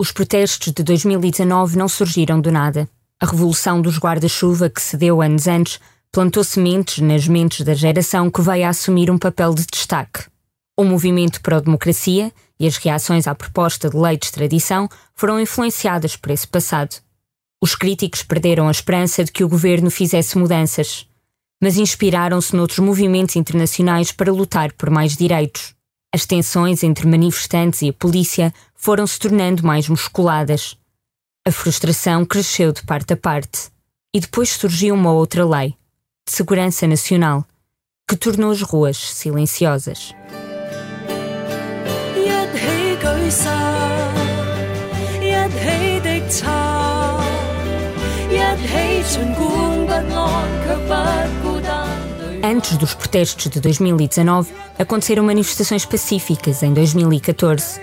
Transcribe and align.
Os 0.00 0.12
protestos 0.12 0.72
de 0.72 0.84
2019 0.84 1.76
não 1.76 1.88
surgiram 1.88 2.40
do 2.40 2.52
nada. 2.52 2.88
A 3.20 3.26
revolução 3.26 3.82
dos 3.82 3.98
guarda-chuva 3.98 4.70
que 4.70 4.80
se 4.80 4.96
deu 4.96 5.20
anos 5.20 5.48
antes 5.48 5.80
plantou 6.12 6.44
sementes 6.44 6.98
nas 6.98 7.26
mentes 7.26 7.66
da 7.66 7.74
geração 7.74 8.30
que 8.30 8.40
veio 8.40 8.64
a 8.64 8.68
assumir 8.68 9.10
um 9.10 9.18
papel 9.18 9.52
de 9.52 9.66
destaque. 9.66 10.26
O 10.76 10.84
movimento 10.84 11.40
pró-democracia 11.40 12.32
e 12.60 12.66
as 12.68 12.76
reações 12.76 13.26
à 13.26 13.34
proposta 13.34 13.90
de 13.90 13.96
lei 13.96 14.16
de 14.16 14.26
extradição 14.26 14.88
foram 15.16 15.40
influenciadas 15.40 16.14
por 16.14 16.30
esse 16.30 16.46
passado. 16.46 16.94
Os 17.60 17.74
críticos 17.74 18.22
perderam 18.22 18.68
a 18.68 18.70
esperança 18.70 19.24
de 19.24 19.32
que 19.32 19.42
o 19.42 19.48
governo 19.48 19.90
fizesse 19.90 20.38
mudanças, 20.38 21.08
mas 21.60 21.76
inspiraram-se 21.76 22.54
noutros 22.54 22.78
movimentos 22.78 23.34
internacionais 23.34 24.12
para 24.12 24.32
lutar 24.32 24.72
por 24.74 24.90
mais 24.90 25.16
direitos. 25.16 25.74
As 26.14 26.24
tensões 26.24 26.82
entre 26.82 27.06
manifestantes 27.06 27.82
e 27.82 27.90
a 27.90 27.92
polícia 27.92 28.52
foram 28.74 29.06
se 29.06 29.18
tornando 29.18 29.64
mais 29.64 29.88
musculadas. 29.88 30.76
A 31.46 31.52
frustração 31.52 32.24
cresceu 32.24 32.72
de 32.72 32.82
parte 32.82 33.12
a 33.12 33.16
parte. 33.16 33.70
E 34.14 34.20
depois 34.20 34.48
surgiu 34.48 34.94
uma 34.94 35.12
outra 35.12 35.46
lei, 35.46 35.76
de 36.26 36.32
segurança 36.32 36.86
nacional, 36.86 37.44
que 38.08 38.16
tornou 38.16 38.50
as 38.50 38.62
ruas 38.62 38.96
silenciosas. 38.96 40.14
Antes 52.58 52.76
dos 52.76 52.92
protestos 52.92 53.48
de 53.48 53.60
2019, 53.60 54.52
aconteceram 54.76 55.22
manifestações 55.22 55.84
pacíficas 55.84 56.60
em 56.64 56.74
2014. 56.74 57.80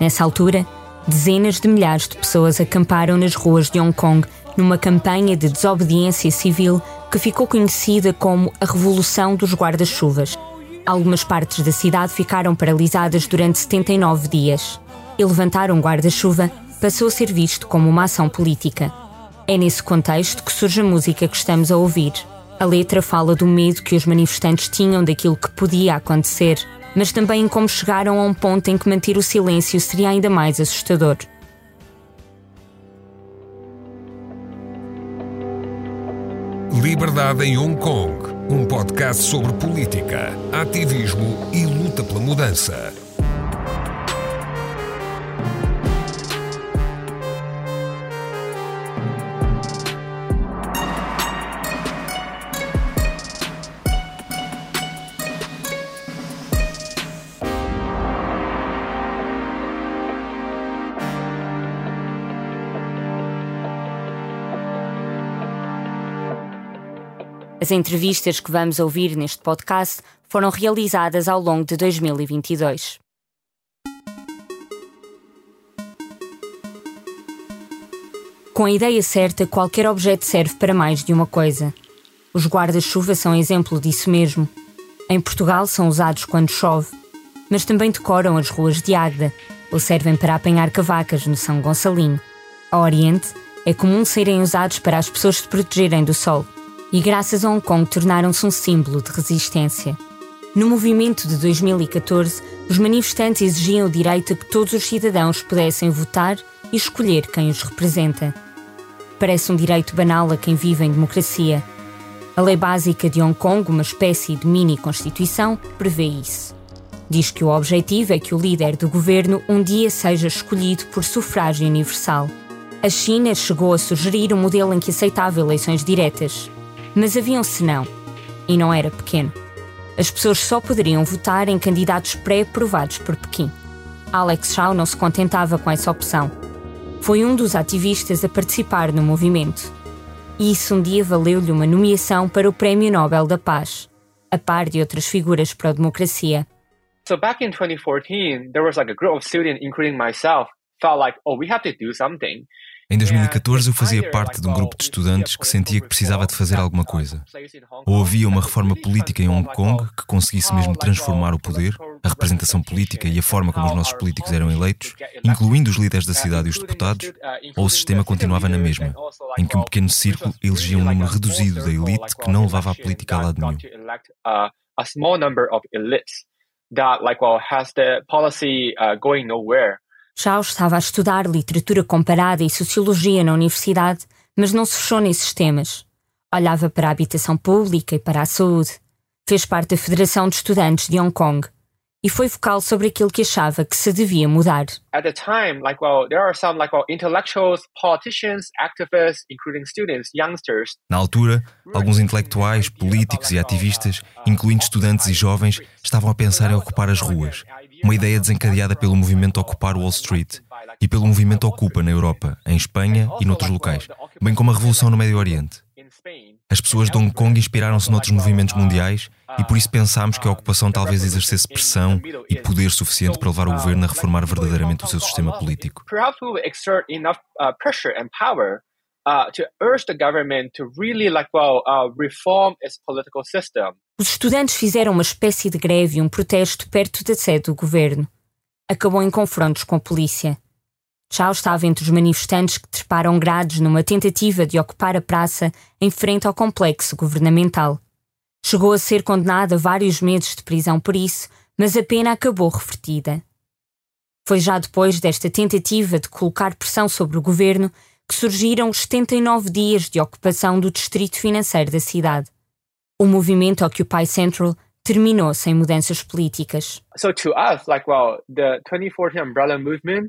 Nessa 0.00 0.24
altura, 0.24 0.66
dezenas 1.06 1.60
de 1.60 1.68
milhares 1.68 2.08
de 2.08 2.16
pessoas 2.16 2.60
acamparam 2.60 3.16
nas 3.16 3.36
ruas 3.36 3.70
de 3.70 3.78
Hong 3.78 3.92
Kong 3.92 4.26
numa 4.56 4.76
campanha 4.76 5.36
de 5.36 5.48
desobediência 5.48 6.28
civil 6.32 6.82
que 7.08 7.20
ficou 7.20 7.46
conhecida 7.46 8.12
como 8.12 8.52
a 8.60 8.64
Revolução 8.64 9.36
dos 9.36 9.54
Guarda-Chuvas. 9.54 10.36
Algumas 10.84 11.22
partes 11.22 11.64
da 11.64 11.70
cidade 11.70 12.12
ficaram 12.12 12.52
paralisadas 12.56 13.28
durante 13.28 13.60
79 13.60 14.26
dias. 14.26 14.80
E 15.16 15.24
levantar 15.24 15.70
um 15.70 15.80
guarda-chuva 15.80 16.50
passou 16.80 17.06
a 17.06 17.12
ser 17.12 17.32
visto 17.32 17.68
como 17.68 17.88
uma 17.88 18.02
ação 18.02 18.28
política. 18.28 18.92
É 19.46 19.56
nesse 19.56 19.80
contexto 19.80 20.42
que 20.42 20.50
surge 20.50 20.80
a 20.80 20.84
música 20.84 21.28
que 21.28 21.36
estamos 21.36 21.70
a 21.70 21.76
ouvir. 21.76 22.12
A 22.60 22.66
letra 22.66 23.00
fala 23.00 23.34
do 23.34 23.46
medo 23.46 23.82
que 23.82 23.96
os 23.96 24.04
manifestantes 24.04 24.68
tinham 24.68 25.02
daquilo 25.02 25.34
que 25.34 25.50
podia 25.52 25.94
acontecer, 25.94 26.58
mas 26.94 27.10
também 27.10 27.48
como 27.48 27.66
chegaram 27.66 28.20
a 28.20 28.22
um 28.22 28.34
ponto 28.34 28.68
em 28.68 28.76
que 28.76 28.86
manter 28.86 29.16
o 29.16 29.22
silêncio 29.22 29.80
seria 29.80 30.10
ainda 30.10 30.28
mais 30.28 30.60
assustador. 30.60 31.16
Liberdade 36.82 37.44
em 37.44 37.56
Hong 37.56 37.76
Kong, 37.76 38.28
um 38.50 38.66
podcast 38.66 39.22
sobre 39.22 39.54
política, 39.54 40.30
ativismo 40.52 41.48
e 41.54 41.64
luta 41.64 42.04
pela 42.04 42.20
mudança. 42.20 42.92
As 67.62 67.70
entrevistas 67.70 68.40
que 68.40 68.50
vamos 68.50 68.78
ouvir 68.78 69.14
neste 69.14 69.42
podcast 69.42 70.00
foram 70.30 70.48
realizadas 70.48 71.28
ao 71.28 71.38
longo 71.38 71.62
de 71.62 71.76
2022. 71.76 72.98
Com 78.54 78.64
a 78.64 78.70
ideia 78.70 79.02
certa, 79.02 79.46
qualquer 79.46 79.86
objeto 79.86 80.24
serve 80.24 80.54
para 80.54 80.72
mais 80.72 81.04
de 81.04 81.12
uma 81.12 81.26
coisa. 81.26 81.74
Os 82.32 82.46
guarda-chuva 82.46 83.14
são 83.14 83.34
exemplo 83.34 83.78
disso 83.78 84.08
mesmo. 84.08 84.48
Em 85.10 85.20
Portugal 85.20 85.66
são 85.66 85.86
usados 85.86 86.24
quando 86.24 86.50
chove, 86.50 86.88
mas 87.50 87.66
também 87.66 87.90
decoram 87.90 88.38
as 88.38 88.48
ruas 88.48 88.80
de 88.80 88.94
Águeda 88.94 89.34
ou 89.70 89.78
servem 89.78 90.16
para 90.16 90.34
apanhar 90.34 90.70
cavacas 90.70 91.26
no 91.26 91.36
São 91.36 91.60
Gonçalinho. 91.60 92.18
Ao 92.72 92.80
Oriente, 92.80 93.34
é 93.66 93.74
comum 93.74 94.02
serem 94.02 94.40
usados 94.40 94.78
para 94.78 94.96
as 94.96 95.10
pessoas 95.10 95.36
se 95.36 95.46
protegerem 95.46 96.02
do 96.02 96.14
sol 96.14 96.46
e, 96.92 97.00
graças 97.00 97.44
a 97.44 97.50
Hong 97.50 97.64
Kong, 97.64 97.88
tornaram-se 97.88 98.44
um 98.44 98.50
símbolo 98.50 99.02
de 99.02 99.10
resistência. 99.10 99.96
No 100.54 100.68
movimento 100.68 101.28
de 101.28 101.36
2014, 101.36 102.42
os 102.68 102.76
manifestantes 102.76 103.42
exigiam 103.42 103.86
o 103.86 103.90
direito 103.90 104.32
a 104.32 104.36
que 104.36 104.46
todos 104.46 104.72
os 104.72 104.84
cidadãos 104.84 105.42
pudessem 105.42 105.90
votar 105.90 106.38
e 106.72 106.76
escolher 106.76 107.26
quem 107.28 107.48
os 107.48 107.62
representa. 107.62 108.34
Parece 109.18 109.52
um 109.52 109.56
direito 109.56 109.94
banal 109.94 110.32
a 110.32 110.36
quem 110.36 110.54
vive 110.54 110.84
em 110.84 110.90
democracia. 110.90 111.62
A 112.36 112.42
Lei 112.42 112.56
Básica 112.56 113.08
de 113.08 113.22
Hong 113.22 113.34
Kong, 113.34 113.70
uma 113.70 113.82
espécie 113.82 114.34
de 114.34 114.46
mini-constituição, 114.46 115.58
prevê 115.78 116.06
isso. 116.06 116.54
Diz 117.08 117.30
que 117.30 117.44
o 117.44 117.48
objetivo 117.48 118.12
é 118.12 118.18
que 118.18 118.34
o 118.34 118.38
líder 118.38 118.76
do 118.76 118.88
governo 118.88 119.42
um 119.48 119.62
dia 119.62 119.90
seja 119.90 120.28
escolhido 120.28 120.86
por 120.86 121.04
sufrágio 121.04 121.66
universal. 121.66 122.28
A 122.82 122.88
China 122.88 123.34
chegou 123.34 123.74
a 123.74 123.78
sugerir 123.78 124.32
um 124.32 124.36
modelo 124.36 124.72
em 124.72 124.80
que 124.80 124.90
aceitava 124.90 125.40
eleições 125.40 125.84
diretas. 125.84 126.50
Mas 126.94 127.16
havia 127.16 127.38
um 127.38 127.44
senão, 127.44 127.86
e 128.48 128.56
não 128.56 128.72
era 128.72 128.90
pequeno. 128.90 129.32
As 129.98 130.10
pessoas 130.10 130.38
só 130.38 130.60
poderiam 130.60 131.04
votar 131.04 131.48
em 131.48 131.58
candidatos 131.58 132.14
pré-aprovados 132.14 132.98
por 132.98 133.16
Pequim. 133.16 133.50
Alex 134.12 134.54
Shaw 134.54 134.74
não 134.74 134.86
se 134.86 134.96
contentava 134.96 135.58
com 135.58 135.70
essa 135.70 135.90
opção. 135.90 136.30
Foi 137.00 137.24
um 137.24 137.36
dos 137.36 137.54
ativistas 137.54 138.24
a 138.24 138.28
participar 138.28 138.92
no 138.92 139.02
movimento. 139.02 139.72
E 140.38 140.52
isso 140.52 140.74
um 140.74 140.82
dia 140.82 141.04
valeu-lhe 141.04 141.52
uma 141.52 141.66
nomeação 141.66 142.28
para 142.28 142.48
o 142.48 142.52
Prémio 142.52 142.90
Nobel 142.90 143.26
da 143.26 143.38
Paz, 143.38 143.88
a 144.30 144.38
par 144.38 144.68
de 144.68 144.80
outras 144.80 145.06
figuras 145.06 145.52
para 145.52 145.70
a 145.70 145.72
democracia. 145.74 146.46
So 147.06 147.16
back 147.16 147.44
in 147.44 147.50
2014, 147.50 148.52
there 148.52 148.64
was 148.64 148.76
like 148.76 148.90
a 148.90 148.94
group 148.94 149.16
of 149.16 149.26
students, 149.26 149.60
including 149.62 149.96
myself, 149.96 150.48
felt 150.80 150.98
like, 150.98 151.18
oh, 151.26 151.36
we 151.36 151.50
have 151.50 151.62
to 151.62 151.76
do 151.78 151.92
something. 151.92 152.46
Em 152.92 152.98
2014, 152.98 153.68
eu 153.68 153.74
fazia 153.74 154.10
parte 154.10 154.40
de 154.40 154.48
um 154.48 154.52
grupo 154.52 154.76
de 154.76 154.82
estudantes 154.82 155.36
que 155.36 155.46
sentia 155.46 155.80
que 155.80 155.86
precisava 155.86 156.26
de 156.26 156.34
fazer 156.34 156.58
alguma 156.58 156.84
coisa. 156.84 157.22
Ou 157.86 158.02
havia 158.02 158.26
uma 158.26 158.40
reforma 158.40 158.74
política 158.74 159.22
em 159.22 159.28
Hong 159.28 159.48
Kong 159.54 159.88
que 159.96 160.04
conseguisse 160.06 160.52
mesmo 160.52 160.76
transformar 160.76 161.32
o 161.32 161.38
poder, 161.38 161.72
a 162.02 162.08
representação 162.08 162.60
política 162.60 163.06
e 163.06 163.16
a 163.16 163.22
forma 163.22 163.52
como 163.52 163.66
os 163.66 163.74
nossos 163.76 163.92
políticos 163.92 164.32
eram 164.32 164.50
eleitos, 164.50 164.96
incluindo 165.22 165.70
os 165.70 165.76
líderes 165.76 166.04
da 166.04 166.14
cidade 166.14 166.48
e 166.48 166.50
os 166.50 166.58
deputados, 166.58 167.12
ou 167.56 167.66
o 167.66 167.70
sistema 167.70 168.02
continuava 168.02 168.48
na 168.48 168.58
mesma, 168.58 168.92
em 169.38 169.46
que 169.46 169.56
um 169.56 169.62
pequeno 169.62 169.88
círculo 169.88 170.34
elegia 170.42 170.76
um 170.76 170.84
número 170.84 171.12
reduzido 171.12 171.62
da 171.62 171.70
elite 171.70 172.16
que 172.16 172.28
não 172.28 172.42
levava 172.42 172.72
a 172.72 172.74
política 172.74 173.14
a 173.14 173.22
lado 173.22 173.40
nenhum. 173.40 173.56
That 176.72 177.02
like 177.02 177.20
well 177.20 177.40
has 177.40 177.72
the 177.72 178.02
policy 178.08 178.74
uh, 178.78 178.96
going 178.96 179.26
nowhere. 179.26 179.80
Chao 180.22 180.42
estava 180.42 180.76
a 180.76 180.78
estudar 180.78 181.26
literatura 181.26 181.82
comparada 181.82 182.44
e 182.44 182.50
sociologia 182.50 183.24
na 183.24 183.32
universidade, 183.32 184.00
mas 184.36 184.52
não 184.52 184.66
se 184.66 184.76
fechou 184.76 185.00
nesses 185.00 185.32
temas. 185.32 185.86
Olhava 186.30 186.68
para 186.68 186.88
a 186.88 186.90
habitação 186.90 187.38
pública 187.38 187.94
e 187.94 187.98
para 187.98 188.20
a 188.20 188.26
saúde. 188.26 188.78
Fez 189.26 189.46
parte 189.46 189.70
da 189.70 189.78
Federação 189.78 190.28
de 190.28 190.34
Estudantes 190.34 190.88
de 190.88 191.00
Hong 191.00 191.10
Kong 191.10 191.48
e 192.02 192.10
foi 192.10 192.28
vocal 192.28 192.60
sobre 192.60 192.88
aquilo 192.88 193.10
que 193.10 193.22
achava 193.22 193.64
que 193.64 193.74
se 193.74 193.94
devia 193.94 194.28
mudar. 194.28 194.66
At 194.92 195.04
the 195.04 195.12
time, 195.12 195.62
like 195.62 195.82
well, 195.82 196.06
there 196.06 196.20
are 196.20 196.36
some 196.36 196.58
like 196.58 196.74
well, 196.74 196.84
intellectuals, 196.88 197.62
politicians, 197.80 198.50
activists, 198.60 199.24
including 199.30 199.64
students, 199.64 200.10
youngsters. 200.14 200.76
Na 200.90 200.98
altura, 200.98 201.42
alguns 201.74 201.98
intelectuais, 201.98 202.68
políticos 202.68 203.30
e 203.30 203.38
ativistas, 203.38 204.02
incluindo 204.26 204.62
estudantes 204.62 205.06
e 205.06 205.14
jovens, 205.14 205.60
estavam 205.82 206.10
a 206.10 206.14
pensar 206.14 206.50
em 206.50 206.54
ocupar 206.54 206.90
as 206.90 207.00
ruas. 207.00 207.42
Uma 207.82 207.94
ideia 207.94 208.20
desencadeada 208.20 208.76
pelo 208.76 208.94
movimento 208.94 209.40
Ocupar 209.40 209.76
Wall 209.76 209.88
Street 209.88 210.40
e 210.80 210.88
pelo 210.88 211.06
movimento 211.06 211.46
Ocupa 211.46 211.82
na 211.82 211.90
Europa, 211.90 212.38
em 212.46 212.56
Espanha 212.56 213.08
e 213.20 213.24
noutros 213.24 213.50
locais, 213.50 213.88
bem 214.20 214.34
como 214.34 214.50
a 214.50 214.54
revolução 214.54 214.90
no 214.90 214.96
Médio 214.96 215.18
Oriente. 215.18 215.62
As 216.48 216.60
pessoas 216.60 216.90
de 216.90 216.96
Hong 216.96 217.12
Kong 217.12 217.38
inspiraram-se 217.38 217.90
noutros 217.90 218.12
movimentos 218.12 218.54
mundiais 218.54 219.08
e 219.38 219.44
por 219.44 219.56
isso 219.56 219.70
pensámos 219.70 220.18
que 220.18 220.26
a 220.26 220.30
ocupação 220.30 220.70
talvez 220.70 221.04
exercesse 221.04 221.46
pressão 221.46 222.00
e 222.28 222.36
poder 222.36 222.70
suficiente 222.70 223.18
para 223.18 223.28
levar 223.28 223.48
o 223.48 223.52
governo 223.52 223.84
a 223.84 223.88
reformar 223.88 224.24
verdadeiramente 224.26 224.84
o 224.84 224.88
seu 224.88 225.00
sistema 225.00 225.38
político. 225.38 225.84
Os 234.00 234.08
estudantes 234.08 234.54
fizeram 234.54 234.92
uma 234.92 235.02
espécie 235.02 235.50
de 235.50 235.58
greve 235.58 235.98
e 235.98 236.02
um 236.02 236.08
protesto 236.08 236.70
perto 236.70 237.02
da 237.02 237.14
sede 237.14 237.46
do 237.46 237.54
governo. 237.54 238.06
Acabou 238.70 239.02
em 239.02 239.10
confrontos 239.10 239.64
com 239.64 239.74
a 239.74 239.80
polícia. 239.80 240.38
Chao 241.12 241.32
estava 241.32 241.66
entre 241.66 241.82
os 241.82 241.90
manifestantes 241.90 242.56
que 242.56 242.68
treparam 242.68 243.18
grades 243.18 243.58
numa 243.58 243.82
tentativa 243.82 244.46
de 244.46 244.60
ocupar 244.60 244.96
a 244.96 245.00
praça 245.00 245.50
em 245.80 245.90
frente 245.90 246.28
ao 246.28 246.32
complexo 246.32 246.94
governamental. 246.94 247.80
Chegou 248.46 248.72
a 248.72 248.78
ser 248.78 249.02
condenado 249.02 249.54
a 249.54 249.58
vários 249.58 250.00
meses 250.00 250.36
de 250.36 250.44
prisão 250.44 250.78
por 250.78 250.94
isso, 250.94 251.28
mas 251.58 251.76
a 251.76 251.82
pena 251.82 252.12
acabou 252.12 252.48
revertida. 252.48 253.20
Foi 254.26 254.38
já 254.38 254.60
depois 254.60 255.00
desta 255.00 255.28
tentativa 255.28 255.98
de 255.98 256.08
colocar 256.08 256.54
pressão 256.54 256.88
sobre 256.88 257.18
o 257.18 257.22
governo 257.22 257.72
que 258.10 258.16
surgiram 258.16 258.68
os 258.68 258.78
79 258.78 259.50
dias 259.50 259.88
de 259.88 260.00
ocupação 260.00 260.58
do 260.58 260.68
distrito 260.68 261.16
financeiro 261.16 261.70
da 261.70 261.78
cidade. 261.78 262.28
O 263.00 263.06
movimento 263.06 263.64
Occupy 263.64 264.04
Central 264.04 264.56
terminou 264.82 265.32
sem 265.32 265.54
mudanças 265.54 266.02
políticas. 266.02 266.82
So 266.96 267.12
to 267.14 267.30
us, 267.30 267.68
like 267.68 267.88
well, 267.88 268.18
the 268.28 268.60
2014 268.68 269.20
umbrella 269.22 269.56
movement 269.58 270.08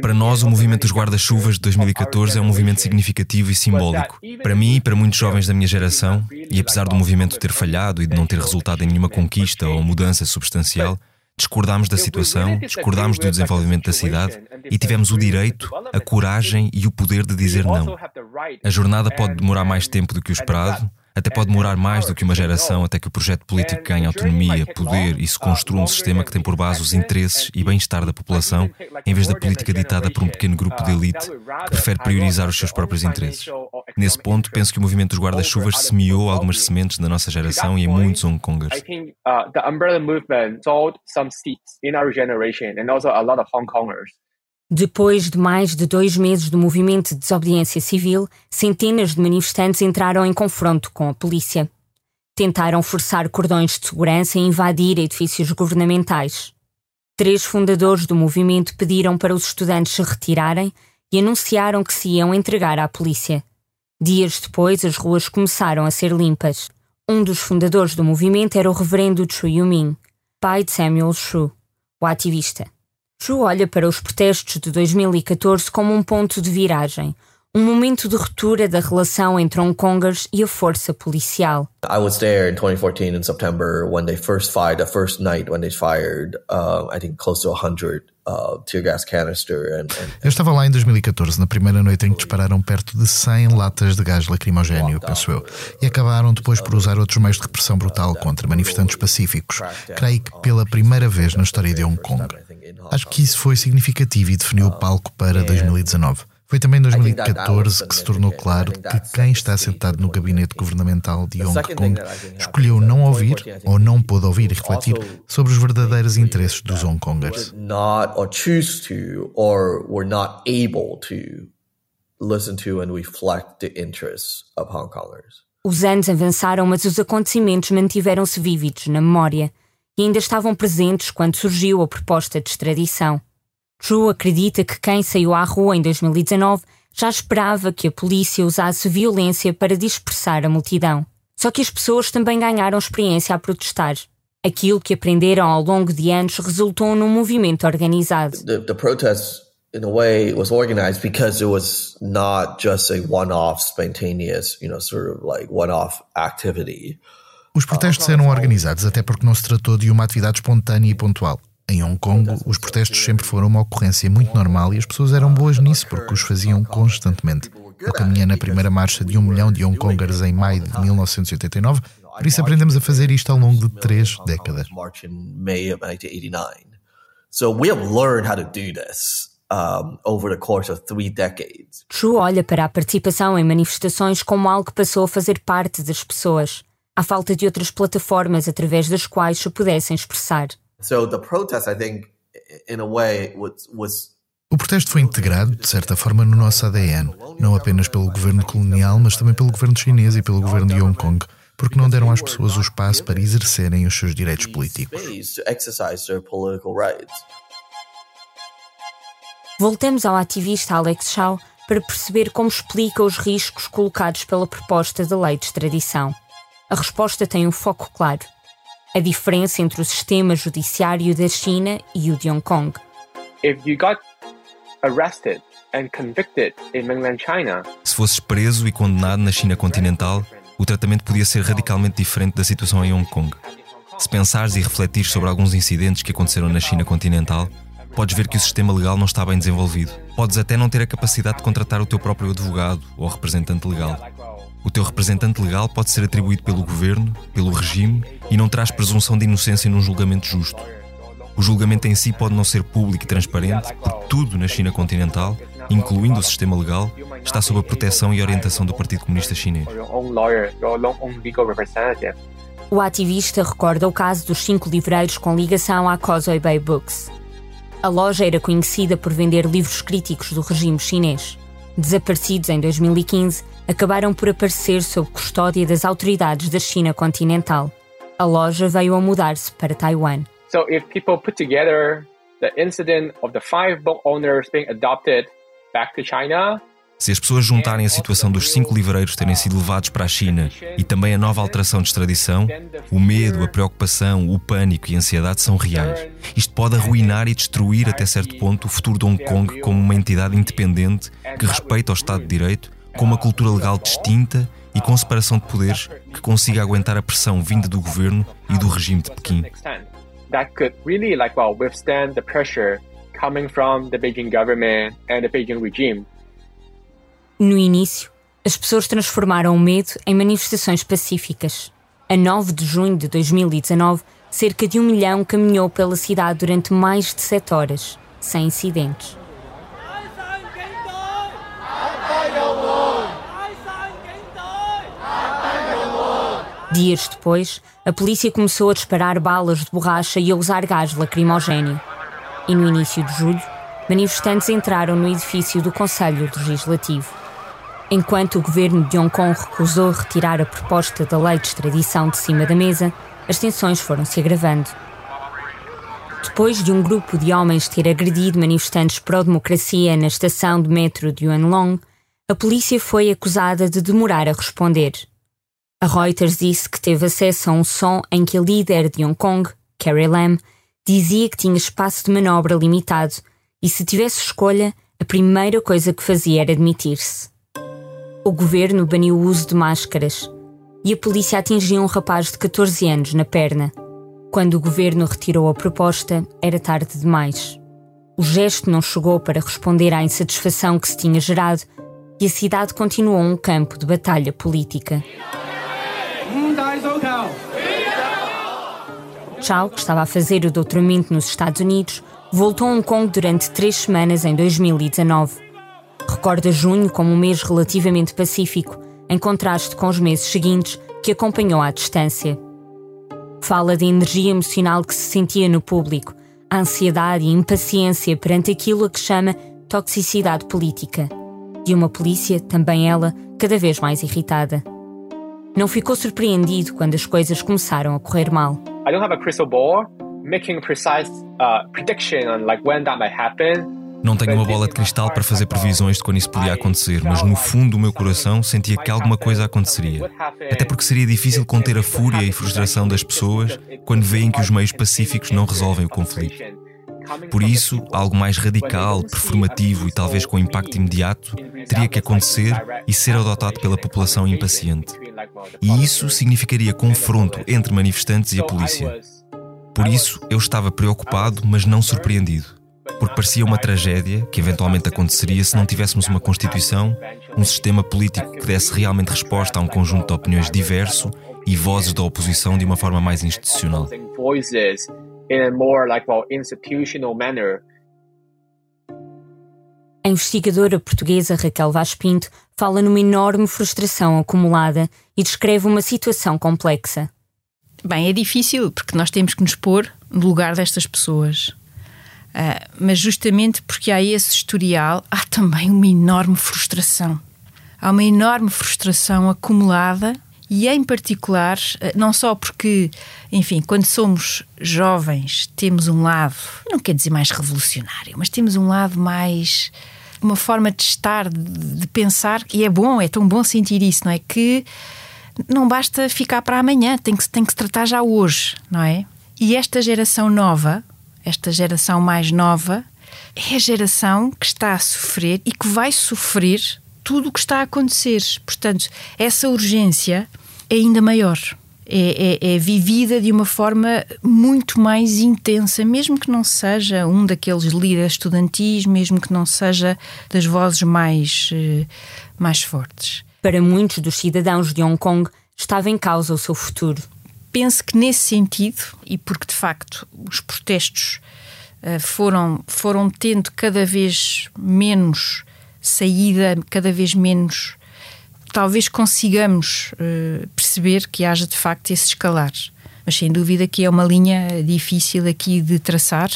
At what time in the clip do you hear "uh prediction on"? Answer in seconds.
431.40-432.46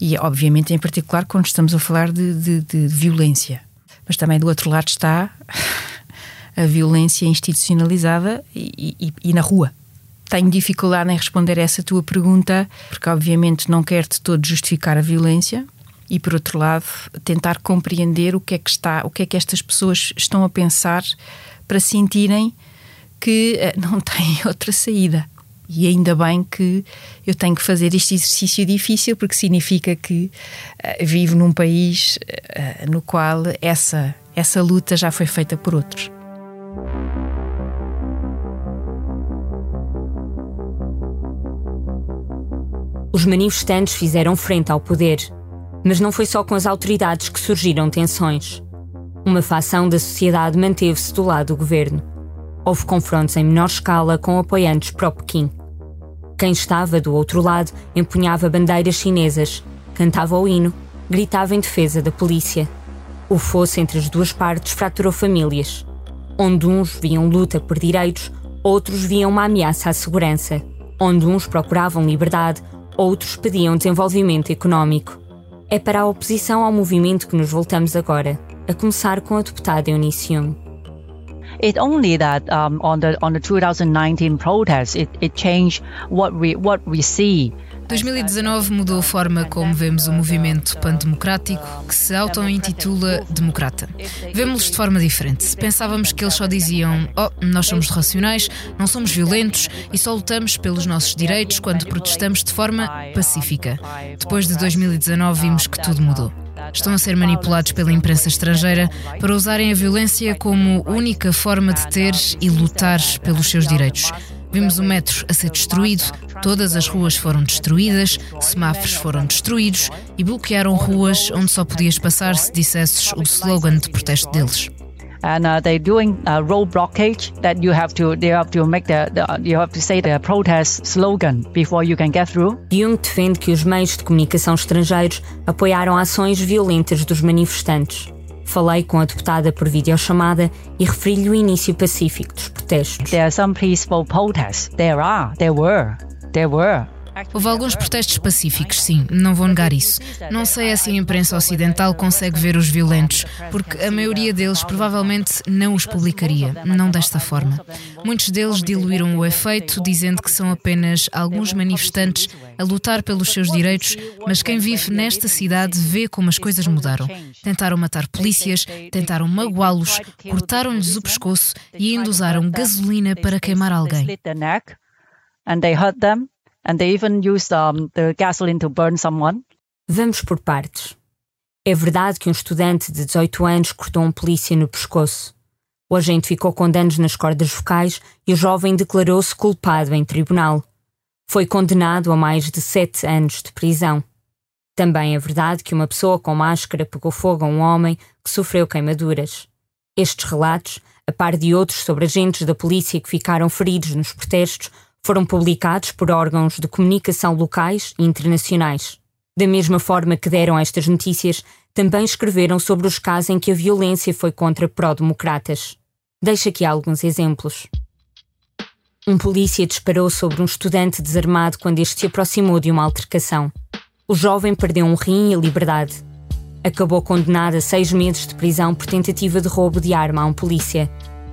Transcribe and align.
e, 0.00 0.16
obviamente, 0.18 0.74
em 0.74 0.78
particular, 0.78 1.24
quando 1.26 1.46
estamos 1.46 1.74
a 1.74 1.78
falar 1.78 2.10
de, 2.10 2.34
de, 2.34 2.60
de 2.60 2.88
violência. 2.88 3.60
Mas 4.06 4.16
também 4.16 4.38
do 4.38 4.48
outro 4.48 4.68
lado 4.68 4.88
está 4.88 5.30
a 6.56 6.66
violência 6.66 7.26
institucionalizada 7.26 8.44
e, 8.54 8.96
e, 8.98 9.12
e 9.22 9.32
na 9.32 9.40
rua. 9.40 9.72
Tenho 10.28 10.50
dificuldade 10.50 11.10
em 11.10 11.16
responder 11.16 11.58
a 11.58 11.62
essa 11.62 11.82
tua 11.82 12.02
pergunta, 12.02 12.68
porque 12.88 13.08
obviamente 13.08 13.70
não 13.70 13.82
quero 13.82 14.08
de 14.08 14.20
todo 14.20 14.46
justificar 14.46 14.96
a 14.96 15.02
violência 15.02 15.66
e 16.12 16.20
por 16.20 16.34
outro 16.34 16.58
lado 16.58 16.84
tentar 17.24 17.58
compreender 17.62 18.36
o 18.36 18.40
que 18.40 18.54
é 18.54 18.58
que 18.58 18.68
está, 18.68 19.00
o 19.02 19.08
que 19.08 19.22
é 19.22 19.26
que 19.26 19.34
estas 19.34 19.62
pessoas 19.62 20.12
estão 20.14 20.44
a 20.44 20.48
pensar 20.50 21.02
para 21.66 21.80
sentirem 21.80 22.54
que 23.18 23.56
eh, 23.58 23.72
não 23.80 23.98
têm 23.98 24.38
outra 24.44 24.70
saída. 24.70 25.26
E 25.66 25.86
ainda 25.86 26.14
bem 26.14 26.44
que 26.44 26.84
eu 27.26 27.34
tenho 27.34 27.54
que 27.54 27.62
fazer 27.62 27.94
este 27.94 28.14
exercício 28.14 28.66
difícil, 28.66 29.16
porque 29.16 29.34
significa 29.34 29.96
que 29.96 30.30
uh, 30.84 31.06
vivo 31.06 31.34
num 31.34 31.50
país 31.50 32.18
uh, 32.18 32.90
no 32.90 33.00
qual 33.00 33.44
essa, 33.62 34.14
essa 34.36 34.60
luta 34.60 34.98
já 34.98 35.10
foi 35.10 35.24
feita 35.24 35.56
por 35.56 35.74
outros. 35.74 36.10
Os 43.14 43.24
manifestantes 43.24 43.94
fizeram 43.94 44.36
frente 44.36 44.70
ao 44.70 44.80
poder, 44.80 45.32
mas 45.84 46.00
não 46.00 46.12
foi 46.12 46.26
só 46.26 46.44
com 46.44 46.54
as 46.54 46.66
autoridades 46.66 47.28
que 47.28 47.40
surgiram 47.40 47.90
tensões. 47.90 48.62
Uma 49.24 49.42
facção 49.42 49.88
da 49.88 49.98
sociedade 49.98 50.58
manteve-se 50.58 51.14
do 51.14 51.22
lado 51.22 51.48
do 51.48 51.56
governo. 51.56 52.02
Houve 52.64 52.84
confrontos 52.84 53.36
em 53.36 53.44
menor 53.44 53.66
escala 53.66 54.18
com 54.18 54.38
apoiantes 54.38 54.90
pró-Pequim. 54.90 55.50
Quem 56.38 56.52
estava 56.52 57.00
do 57.00 57.14
outro 57.14 57.40
lado 57.40 57.72
empunhava 57.94 58.50
bandeiras 58.50 58.96
chinesas, 58.96 59.64
cantava 59.94 60.38
o 60.38 60.48
hino, 60.48 60.72
gritava 61.08 61.54
em 61.54 61.60
defesa 61.60 62.02
da 62.02 62.10
polícia. 62.10 62.68
O 63.28 63.38
fosso 63.38 63.80
entre 63.80 63.98
as 63.98 64.08
duas 64.08 64.32
partes 64.32 64.72
fraturou 64.72 65.12
famílias. 65.12 65.86
Onde 66.36 66.66
uns 66.66 66.98
viam 67.00 67.28
luta 67.28 67.60
por 67.60 67.78
direitos, 67.78 68.32
outros 68.62 69.04
viam 69.04 69.30
uma 69.30 69.44
ameaça 69.44 69.90
à 69.90 69.92
segurança. 69.92 70.60
Onde 71.00 71.26
uns 71.26 71.46
procuravam 71.46 72.04
liberdade, 72.04 72.62
outros 72.96 73.36
pediam 73.36 73.76
desenvolvimento 73.76 74.50
económico. 74.50 75.21
É 75.72 75.78
para 75.78 76.02
a 76.02 76.06
oposição 76.06 76.62
ao 76.62 76.70
movimento 76.70 77.26
que 77.26 77.34
nos 77.34 77.50
voltamos 77.50 77.96
agora, 77.96 78.38
a 78.68 78.74
começar 78.74 79.22
com 79.22 79.38
a 79.38 79.42
deputada 79.42 79.90
Eunice 79.90 80.34
Young. 80.34 80.54
It's 81.62 81.80
only 81.80 82.18
that 82.18 82.44
um, 82.52 82.78
on 82.82 83.00
the 83.00 83.16
on 83.22 83.32
the 83.32 83.40
2019 83.40 84.36
protests, 84.36 84.94
it, 84.94 85.08
it 85.22 85.34
changed 85.34 85.82
what 86.10 86.34
we 86.34 86.56
what 86.56 86.82
we 86.86 87.02
see 87.02 87.54
2019 87.88 88.72
mudou 88.72 88.98
a 88.98 89.02
forma 89.02 89.44
como 89.44 89.74
vemos 89.74 90.06
o 90.06 90.12
movimento 90.12 90.78
pan-democrático, 90.78 91.62
que 91.86 91.94
se 91.94 92.14
auto-intitula 92.14 93.24
Democrata. 93.28 93.88
Vemos-los 94.34 94.70
de 94.70 94.76
forma 94.76 94.98
diferente. 94.98 95.56
Pensávamos 95.56 96.12
que 96.12 96.24
eles 96.24 96.34
só 96.34 96.46
diziam: 96.46 97.08
Oh, 97.16 97.30
nós 97.44 97.66
somos 97.66 97.88
racionais, 97.90 98.48
não 98.78 98.86
somos 98.86 99.10
violentos 99.10 99.68
e 99.92 99.98
só 99.98 100.14
lutamos 100.14 100.56
pelos 100.56 100.86
nossos 100.86 101.14
direitos 101.14 101.60
quando 101.60 101.86
protestamos 101.86 102.42
de 102.42 102.52
forma 102.52 102.88
pacífica. 103.14 103.78
Depois 104.18 104.46
de 104.46 104.56
2019, 104.56 105.40
vimos 105.40 105.66
que 105.66 105.80
tudo 105.82 106.00
mudou 106.00 106.32
estão 106.72 106.94
a 106.94 106.98
ser 106.98 107.16
manipulados 107.16 107.72
pela 107.72 107.92
imprensa 107.92 108.28
estrangeira 108.28 108.88
para 109.20 109.34
usarem 109.34 109.72
a 109.72 109.74
violência 109.74 110.34
como 110.34 110.82
única 110.86 111.32
forma 111.32 111.72
de 111.72 111.88
ter 111.88 112.14
e 112.40 112.48
lutar 112.48 113.00
pelos 113.22 113.48
seus 113.48 113.66
direitos. 113.66 114.12
Vimos 114.52 114.78
o 114.78 114.82
metro 114.82 115.24
a 115.28 115.32
ser 115.32 115.50
destruído, 115.50 116.04
todas 116.42 116.76
as 116.76 116.86
ruas 116.86 117.16
foram 117.16 117.42
destruídas, 117.42 118.18
semáforos 118.40 118.94
foram 118.94 119.24
destruídos 119.24 119.90
e 120.18 120.22
bloquearam 120.22 120.74
ruas 120.74 121.30
onde 121.30 121.50
só 121.50 121.64
podias 121.64 121.98
passar 121.98 122.36
se 122.36 122.52
dissesses 122.52 123.12
o 123.16 123.22
slogan 123.22 123.78
de 123.78 123.90
protesto 123.90 124.30
deles. 124.30 124.70
and 125.24 125.46
uh, 125.46 125.60
they're 125.60 125.78
doing 125.78 126.20
a 126.26 126.42
road 126.42 126.70
blockage 126.70 127.32
that 127.42 127.62
you 127.62 127.72
have 127.72 127.94
to 127.94 128.16
they 128.16 128.28
have 128.28 128.50
to 128.50 128.66
make 128.66 128.86
the, 128.86 129.10
the, 129.14 129.24
you 129.42 129.56
have 129.56 129.72
to 129.72 129.80
say 129.80 130.00
the 130.00 130.18
protest 130.20 130.84
slogan 130.84 131.46
before 131.52 131.84
you 131.84 131.96
can 131.96 132.10
get 132.10 132.28
through. 132.28 132.58
Jung 132.70 132.96
defende 132.96 133.38
que 133.38 133.52
os 133.52 133.64
meios 133.64 133.96
de 133.96 134.04
comunicação 134.04 134.54
estrangeiros 134.54 135.22
apoiaram 135.46 135.96
ações 135.96 136.40
violentas 136.40 137.04
dos 137.04 137.20
manifestantes. 137.20 138.12
Falei 138.44 138.82
com 138.82 138.98
a 138.98 139.04
deputada 139.04 139.52
por 139.52 139.68
videochamada 139.68 140.50
e 140.78 140.84
referi-lhe 140.84 141.30
o 141.30 141.34
início 141.34 141.74
pacífico 141.74 142.34
dos 142.34 142.48
protestos. 142.48 143.10
There 143.10 143.22
are 143.22 143.30
some 143.30 143.54
peaceful 143.54 144.04
protests. 144.04 144.68
There 144.76 145.00
are. 145.00 145.34
There 145.36 145.52
were. 145.52 145.96
There 146.32 146.48
were. 146.48 146.86
Houve 147.32 147.48
alguns 147.48 147.74
protestos 147.74 148.18
pacíficos, 148.18 148.82
sim, 148.82 149.06
não 149.10 149.34
vou 149.34 149.46
negar 149.46 149.72
isso. 149.72 150.00
Não 150.30 150.44
sei 150.44 150.76
se 150.76 150.90
a 150.90 150.94
imprensa 150.94 151.36
ocidental 151.36 151.94
consegue 151.94 152.38
ver 152.38 152.56
os 152.56 152.68
violentos, 152.68 153.24
porque 153.50 153.82
a 153.84 153.90
maioria 153.90 154.32
deles 154.32 154.64
provavelmente 154.64 155.42
não 155.46 155.74
os 155.74 155.86
publicaria, 155.86 156.54
não 156.64 156.90
desta 156.90 157.18
forma. 157.20 157.64
Muitos 158.04 158.30
deles 158.30 158.62
diluíram 158.62 159.16
o 159.16 159.24
efeito, 159.24 159.82
dizendo 159.82 160.22
que 160.22 160.30
são 160.30 160.50
apenas 160.50 161.08
alguns 161.12 161.52
manifestantes 161.52 162.28
a 162.58 162.64
lutar 162.64 163.02
pelos 163.02 163.32
seus 163.32 163.50
direitos, 163.50 163.96
mas 164.26 164.42
quem 164.42 164.58
vive 164.58 164.90
nesta 164.90 165.28
cidade 165.28 165.78
vê 165.78 166.08
como 166.08 166.28
as 166.28 166.38
coisas 166.38 166.66
mudaram. 166.66 167.08
Tentaram 167.42 167.76
matar 167.76 168.08
polícias, 168.08 168.66
tentaram 168.90 169.28
magoá-los, 169.28 170.00
cortaram-lhes 170.28 170.96
o 170.96 171.02
pescoço 171.02 171.54
e 171.78 171.96
ainda 171.96 172.10
usaram 172.10 172.50
gasolina 172.50 173.14
para 173.14 173.40
queimar 173.40 173.72
alguém. 173.72 174.18
And 175.44 175.60
they 175.60 175.74
hurt 175.74 175.98
them 175.98 176.28
and 176.64 176.78
they 176.78 176.94
even 176.94 177.20
used 177.22 177.52
um, 177.52 177.88
the 177.94 178.14
gasoline 178.14 178.58
to 178.58 178.68
burn 178.68 178.96
someone. 178.96 179.44
Vamos 179.88 180.22
por 180.22 180.38
partes. 180.38 180.96
É 181.64 181.74
verdade 181.74 182.18
que 182.18 182.28
um 182.28 182.32
estudante 182.32 182.90
de 182.90 183.04
18 183.04 183.44
anos 183.44 183.72
cortou 183.72 184.02
um 184.02 184.10
polícia 184.10 184.56
no 184.56 184.66
pescoço. 184.66 185.34
O 185.88 185.94
agente 185.94 186.26
ficou 186.26 186.52
com 186.52 186.70
danos 186.70 186.98
nas 186.98 187.14
cordas 187.14 187.52
vocais 187.52 188.00
e 188.26 188.32
o 188.32 188.36
jovem 188.36 188.74
declarou-se 188.74 189.34
culpado 189.34 189.94
em 189.94 190.04
tribunal. 190.04 190.64
Foi 191.28 191.46
condenado 191.46 192.10
a 192.10 192.16
mais 192.16 192.50
de 192.50 192.60
sete 192.60 193.06
anos 193.06 193.42
de 193.42 193.52
prisão. 193.52 194.02
Também 194.74 195.14
é 195.14 195.18
verdade 195.18 195.62
que 195.62 195.74
uma 195.74 195.86
pessoa 195.86 196.18
com 196.18 196.34
máscara 196.34 196.86
pegou 196.86 197.12
fogo 197.12 197.44
a 197.44 197.48
um 197.48 197.60
homem 197.60 197.96
que 198.24 198.30
sofreu 198.30 198.66
queimaduras. 198.66 199.46
Estes 199.96 200.24
relatos, 200.24 200.80
a 201.06 201.12
par 201.12 201.36
de 201.36 201.54
outros 201.54 201.80
sobre 201.80 202.06
agentes 202.06 202.46
da 202.46 202.54
polícia 202.54 203.00
que 203.00 203.08
ficaram 203.08 203.48
feridos 203.50 203.94
nos 203.94 204.12
protestos, 204.12 204.70
foram 205.04 205.24
publicados 205.24 205.90
por 205.90 206.10
órgãos 206.10 206.58
de 206.58 206.68
comunicação 206.68 207.34
locais 207.34 207.92
e 207.98 208.04
internacionais. 208.04 208.98
Da 209.36 209.46
mesma 209.46 209.78
forma 209.78 210.16
que 210.16 210.30
deram 210.30 210.58
estas 210.58 210.86
notícias, 210.86 211.42
também 211.74 212.04
escreveram 212.04 212.58
sobre 212.58 212.86
os 212.86 212.98
casos 212.98 213.30
em 213.30 213.38
que 213.38 213.50
a 213.50 213.54
violência 213.54 214.12
foi 214.12 214.30
contra 214.30 214.68
pró-democratas. 214.68 215.76
Deixo 216.22 216.48
aqui 216.48 216.64
alguns 216.64 217.02
exemplos. 217.02 217.66
Um 219.08 219.18
polícia 219.18 219.66
disparou 219.66 220.08
sobre 220.08 220.40
um 220.40 220.44
estudante 220.44 221.02
desarmado 221.02 221.58
quando 221.58 221.80
este 221.80 222.00
se 222.00 222.06
aproximou 222.06 222.60
de 222.60 222.70
uma 222.70 222.84
altercação. 222.84 223.50
O 224.06 224.14
jovem 224.14 224.54
perdeu 224.54 224.86
um 224.86 224.94
rim 224.94 225.30
e 225.30 225.34
a 225.34 225.38
liberdade. 225.38 226.04
Acabou 226.62 227.02
condenado 227.02 227.56
a 227.56 227.60
seis 227.60 227.92
meses 227.92 228.26
de 228.26 228.36
prisão 228.36 228.72
por 228.72 228.86
tentativa 228.86 229.40
de 229.40 229.48
roubo 229.48 229.80
de 229.80 229.92
arma 229.92 230.22
a 230.22 230.26
um 230.26 230.32
polícia. 230.32 230.88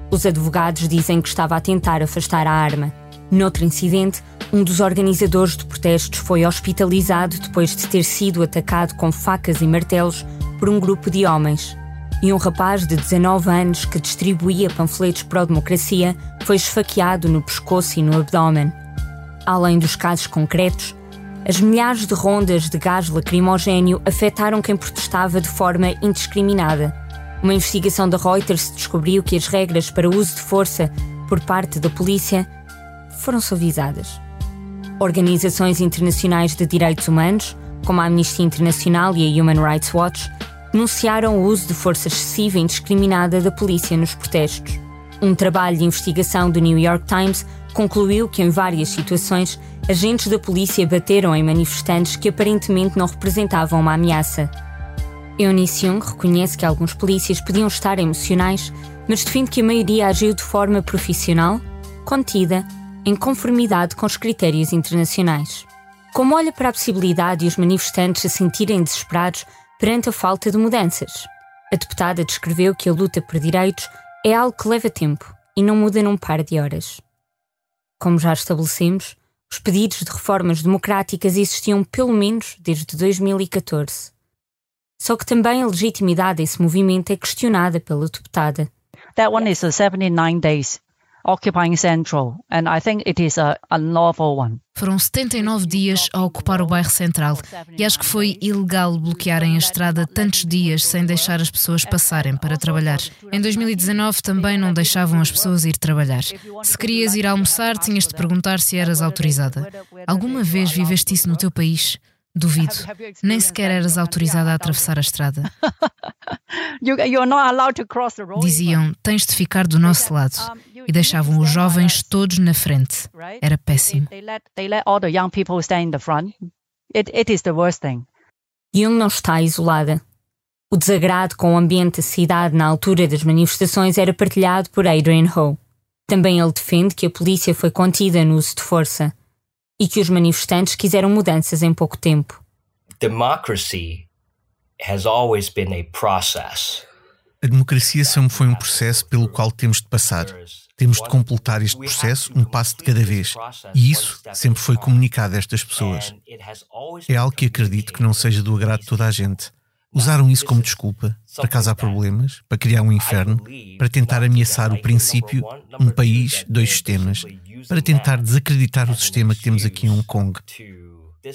Os 0.09 0.25
advogados 0.25 0.87
dizem 0.87 1.21
que 1.21 1.27
estava 1.27 1.55
a 1.55 1.61
tentar 1.61 2.01
afastar 2.01 2.47
a 2.47 2.51
arma. 2.51 2.91
Noutro 3.31 3.63
incidente, 3.63 4.23
um 4.51 4.63
dos 4.63 4.79
organizadores 4.79 5.55
de 5.55 5.65
protestos 5.65 6.19
foi 6.19 6.45
hospitalizado 6.45 7.37
depois 7.37 7.75
de 7.75 7.87
ter 7.87 8.03
sido 8.03 8.41
atacado 8.41 8.95
com 8.95 9.11
facas 9.11 9.61
e 9.61 9.67
martelos 9.67 10.25
por 10.57 10.69
um 10.69 10.79
grupo 10.79 11.11
de 11.11 11.25
homens. 11.25 11.77
E 12.23 12.33
um 12.33 12.37
rapaz 12.37 12.87
de 12.87 12.95
19 12.95 13.49
anos 13.49 13.85
que 13.85 13.99
distribuía 13.99 14.69
panfletos 14.69 15.23
pró-democracia 15.23 16.15
foi 16.43 16.55
esfaqueado 16.55 17.29
no 17.29 17.41
pescoço 17.41 17.99
e 17.99 18.03
no 18.03 18.17
abdômen. 18.17 18.73
Além 19.45 19.77
dos 19.77 19.95
casos 19.95 20.27
concretos, 20.27 20.95
as 21.47 21.61
milhares 21.61 22.05
de 22.05 22.13
rondas 22.13 22.69
de 22.69 22.77
gás 22.77 23.09
lacrimogéneo 23.09 24.01
afetaram 24.05 24.61
quem 24.61 24.75
protestava 24.75 25.39
de 25.39 25.47
forma 25.47 25.91
indiscriminada. 26.01 26.93
Uma 27.41 27.53
investigação 27.53 28.09
da 28.09 28.17
Reuters 28.17 28.71
descobriu 28.75 29.23
que 29.23 29.37
as 29.37 29.47
regras 29.47 29.89
para 29.89 30.09
uso 30.09 30.35
de 30.35 30.41
força 30.41 30.91
por 31.29 31.39
parte 31.39 31.79
da 31.79 31.89
polícia 31.89 32.45
foram 33.29 33.39
suavizadas. 33.39 34.19
Organizações 34.99 35.79
internacionais 35.79 36.55
de 36.55 36.65
direitos 36.65 37.07
humanos, 37.07 37.55
como 37.85 38.01
a 38.01 38.05
Amnistia 38.05 38.43
Internacional 38.43 39.15
e 39.15 39.23
a 39.23 39.41
Human 39.41 39.63
Rights 39.63 39.93
Watch, 39.93 40.27
denunciaram 40.73 41.37
o 41.37 41.43
uso 41.43 41.67
de 41.67 41.75
força 41.75 42.07
excessiva 42.07 42.57
e 42.57 42.61
indiscriminada 42.61 43.39
da 43.39 43.51
polícia 43.51 43.95
nos 43.95 44.15
protestos. 44.15 44.79
Um 45.21 45.35
trabalho 45.35 45.77
de 45.77 45.83
investigação 45.83 46.49
do 46.49 46.59
New 46.59 46.79
York 46.79 47.05
Times 47.05 47.45
concluiu 47.71 48.27
que, 48.27 48.41
em 48.41 48.49
várias 48.49 48.89
situações, 48.89 49.59
agentes 49.87 50.25
da 50.25 50.39
polícia 50.39 50.87
bateram 50.87 51.35
em 51.35 51.43
manifestantes 51.43 52.15
que 52.15 52.29
aparentemente 52.29 52.97
não 52.97 53.05
representavam 53.05 53.79
uma 53.79 53.93
ameaça. 53.93 54.49
Eunice 55.37 55.85
Young 55.85 55.99
reconhece 56.03 56.57
que 56.57 56.65
alguns 56.65 56.95
polícias 56.95 57.39
podiam 57.39 57.67
estar 57.67 57.99
emocionais, 57.99 58.73
mas 59.07 59.23
defende 59.23 59.51
que 59.51 59.61
a 59.61 59.63
maioria 59.63 60.07
agiu 60.07 60.33
de 60.33 60.41
forma 60.41 60.81
profissional, 60.81 61.61
contida 62.05 62.65
em 63.05 63.15
conformidade 63.15 63.95
com 63.95 64.05
os 64.05 64.17
critérios 64.17 64.73
internacionais. 64.73 65.65
Como 66.13 66.35
olha 66.35 66.51
para 66.51 66.69
a 66.69 66.73
possibilidade 66.73 67.41
de 67.41 67.47
os 67.47 67.57
manifestantes 67.57 68.21
se 68.21 68.29
sentirem 68.29 68.83
desesperados 68.83 69.45
perante 69.79 70.09
a 70.09 70.11
falta 70.11 70.51
de 70.51 70.57
mudanças? 70.57 71.25
A 71.71 71.75
deputada 71.75 72.25
descreveu 72.25 72.75
que 72.75 72.89
a 72.89 72.93
luta 72.93 73.21
por 73.21 73.39
direitos 73.39 73.87
é 74.25 74.33
algo 74.33 74.57
que 74.57 74.67
leva 74.67 74.89
tempo 74.89 75.33
e 75.55 75.63
não 75.63 75.75
muda 75.75 76.01
num 76.03 76.17
par 76.17 76.43
de 76.43 76.59
horas. 76.59 76.99
Como 77.99 78.19
já 78.19 78.33
estabelecemos, 78.33 79.15
os 79.51 79.59
pedidos 79.59 79.99
de 79.99 80.11
reformas 80.11 80.61
democráticas 80.61 81.37
existiam 81.37 81.83
pelo 81.83 82.13
menos 82.13 82.55
desde 82.59 82.97
2014. 82.97 84.11
Só 85.01 85.15
que 85.15 85.25
também 85.25 85.63
a 85.63 85.67
legitimidade 85.67 86.37
desse 86.37 86.61
movimento 86.61 87.11
é 87.11 87.17
questionada 87.17 87.79
pela 87.79 88.05
deputada. 88.05 88.69
That 89.15 89.33
one 89.33 89.49
is 89.49 89.63
a 89.63 89.71
79 89.71 90.39
days 90.39 90.81
occupying 91.25 91.75
Central, 91.75 92.43
and 92.49 92.63
I 92.67 92.81
think 92.81 93.03
it 93.07 93.21
is 93.21 93.37
a 93.37 93.57
unlawful 93.71 94.37
one. 94.37 94.59
Foram 94.75 94.97
79 94.97 95.65
dias 95.65 96.07
a 96.13 96.23
ocupar 96.23 96.61
o 96.61 96.65
bairro 96.65 96.89
central 96.89 97.37
e 97.77 97.83
acho 97.83 97.99
que 97.99 98.05
foi 98.05 98.37
ilegal 98.41 98.97
bloquearem 98.97 99.55
a 99.55 99.57
estrada 99.57 100.07
tantos 100.07 100.45
dias 100.45 100.85
sem 100.85 101.05
deixar 101.05 101.41
as 101.41 101.51
pessoas 101.51 101.83
passarem 101.83 102.37
para 102.37 102.55
trabalhar. 102.55 102.99
Em 103.29 103.41
2019 103.41 104.21
também 104.21 104.57
não 104.57 104.71
deixavam 104.73 105.19
as 105.19 105.29
pessoas 105.29 105.65
ir 105.65 105.77
trabalhar. 105.77 106.23
Se 106.63 106.77
querias 106.77 107.13
ir 107.13 107.27
almoçar, 107.27 107.77
tinhas 107.77 108.07
de 108.07 108.13
perguntar 108.13 108.61
se 108.61 108.77
eras 108.77 109.01
autorizada. 109.01 109.67
Alguma 110.07 110.43
vez 110.43 110.71
viveste 110.71 111.13
isso 111.13 111.27
no 111.27 111.35
teu 111.35 111.51
país? 111.51 111.97
Duvido. 112.33 112.73
Nem 113.21 113.39
sequer 113.39 113.71
eras 113.71 113.97
autorizada 113.97 114.51
a 114.51 114.53
atravessar 114.53 114.97
a 114.97 115.01
estrada. 115.01 115.51
Diziam: 118.39 118.93
tens 119.03 119.25
de 119.25 119.35
ficar 119.35 119.67
do 119.67 119.77
nosso 119.79 120.13
lado. 120.13 120.35
E 120.89 120.91
deixavam 120.91 121.37
os 121.37 121.47
jovens 121.47 122.01
todos 122.01 122.39
na 122.39 122.51
frente. 122.51 123.07
Era 123.43 123.59
péssimo. 123.59 124.07
Young 128.75 128.95
não 128.95 129.05
está 129.05 129.39
isolada. 129.39 130.01
O 130.73 130.75
desagrado 130.75 131.37
com 131.37 131.53
o 131.53 131.57
ambiente 131.57 131.97
da 131.97 132.01
cidade 132.01 132.55
na 132.55 132.65
altura 132.65 133.07
das 133.07 133.23
manifestações 133.23 133.99
era 133.99 134.15
partilhado 134.15 134.71
por 134.71 134.87
Adrian 134.87 135.31
Ho. 135.37 135.55
Também 136.07 136.39
ele 136.39 136.51
defende 136.51 136.95
que 136.95 137.05
a 137.05 137.11
polícia 137.11 137.53
foi 137.53 137.69
contida 137.69 138.25
no 138.25 138.33
uso 138.33 138.55
de 138.55 138.63
força 138.63 139.13
e 139.79 139.87
que 139.87 139.99
os 139.99 140.09
manifestantes 140.09 140.73
quiseram 140.73 141.11
mudanças 141.11 141.61
em 141.61 141.71
pouco 141.71 141.99
tempo. 141.99 142.43
Democracy 142.99 144.07
has 144.81 145.05
always 145.05 145.49
been 145.49 145.71
a 145.71 145.83
process. 145.91 146.83
A 147.43 147.47
democracia 147.47 148.03
sempre 148.03 148.31
foi 148.31 148.47
um 148.47 148.55
processo 148.55 149.05
pelo 149.05 149.29
qual 149.29 149.51
temos 149.51 149.81
de 149.81 149.87
passar. 149.87 150.25
Temos 150.79 150.97
de 150.97 151.09
completar 151.09 151.61
este 151.61 151.77
processo 151.77 152.31
um 152.33 152.45
passo 152.45 152.77
de 152.77 152.85
cada 152.85 153.03
vez. 153.03 153.35
E 153.75 153.91
isso 153.91 154.21
sempre 154.33 154.61
foi 154.61 154.77
comunicado 154.77 155.35
a 155.35 155.37
estas 155.37 155.61
pessoas. 155.61 156.15
É 157.09 157.17
algo 157.17 157.35
que 157.35 157.47
acredito 157.47 157.91
que 157.91 158.01
não 158.01 158.13
seja 158.13 158.41
do 158.41 158.55
agrado 158.55 158.79
de 158.79 158.85
toda 158.85 159.05
a 159.05 159.11
gente. 159.11 159.51
Usaram 159.91 160.29
isso 160.29 160.45
como 160.45 160.61
desculpa, 160.61 161.17
para 161.35 161.47
causar 161.49 161.75
problemas, 161.75 162.41
para 162.47 162.57
criar 162.57 162.81
um 162.81 162.93
inferno, 162.93 163.43
para 163.77 163.89
tentar 163.89 164.23
ameaçar 164.23 164.71
o 164.71 164.81
princípio 164.81 165.43
um 165.77 165.89
país, 165.89 166.45
dois 166.47 166.69
sistemas, 166.69 167.25
para 167.67 167.81
tentar 167.81 168.21
desacreditar 168.21 168.89
o 168.89 168.95
sistema 168.95 169.35
que 169.35 169.41
temos 169.41 169.65
aqui 169.65 169.87
em 169.87 169.89
Hong 169.89 170.03
Kong. 170.03 170.39